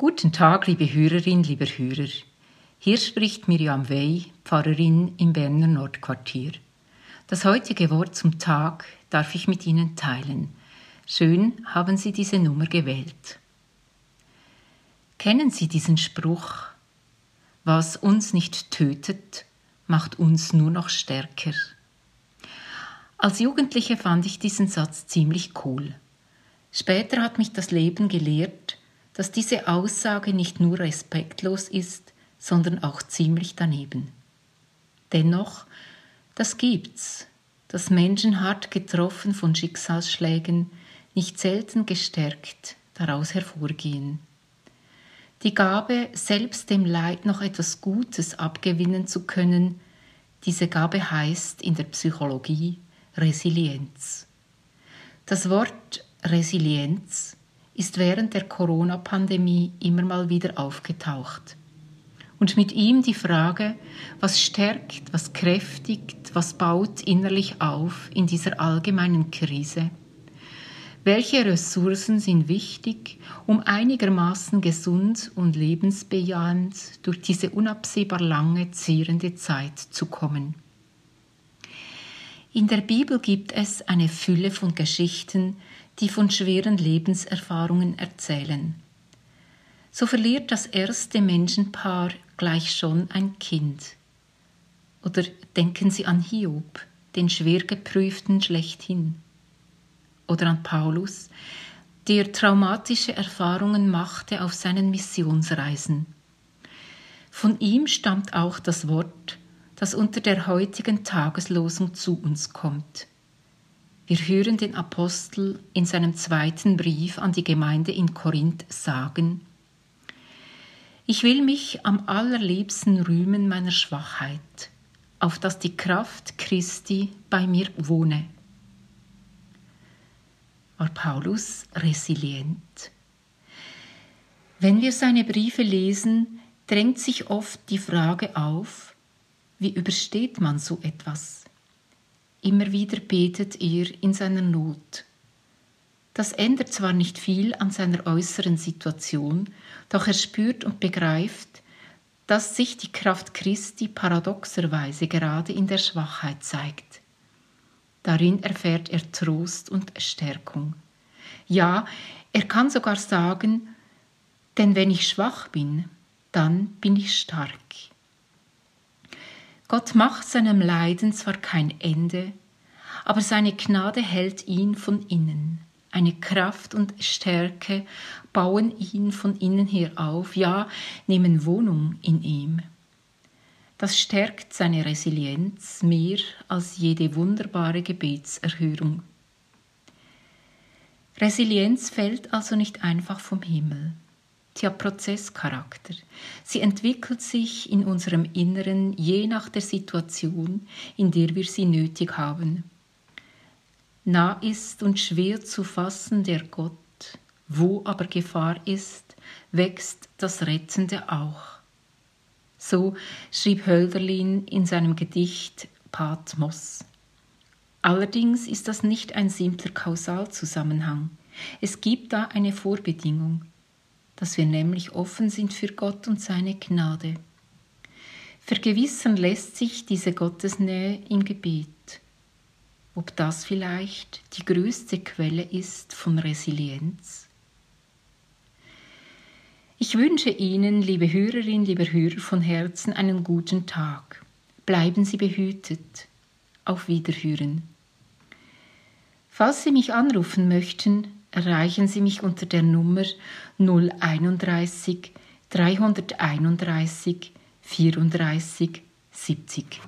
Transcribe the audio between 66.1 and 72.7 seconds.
was baut innerlich auf in dieser allgemeinen Krise? Welche Ressourcen sind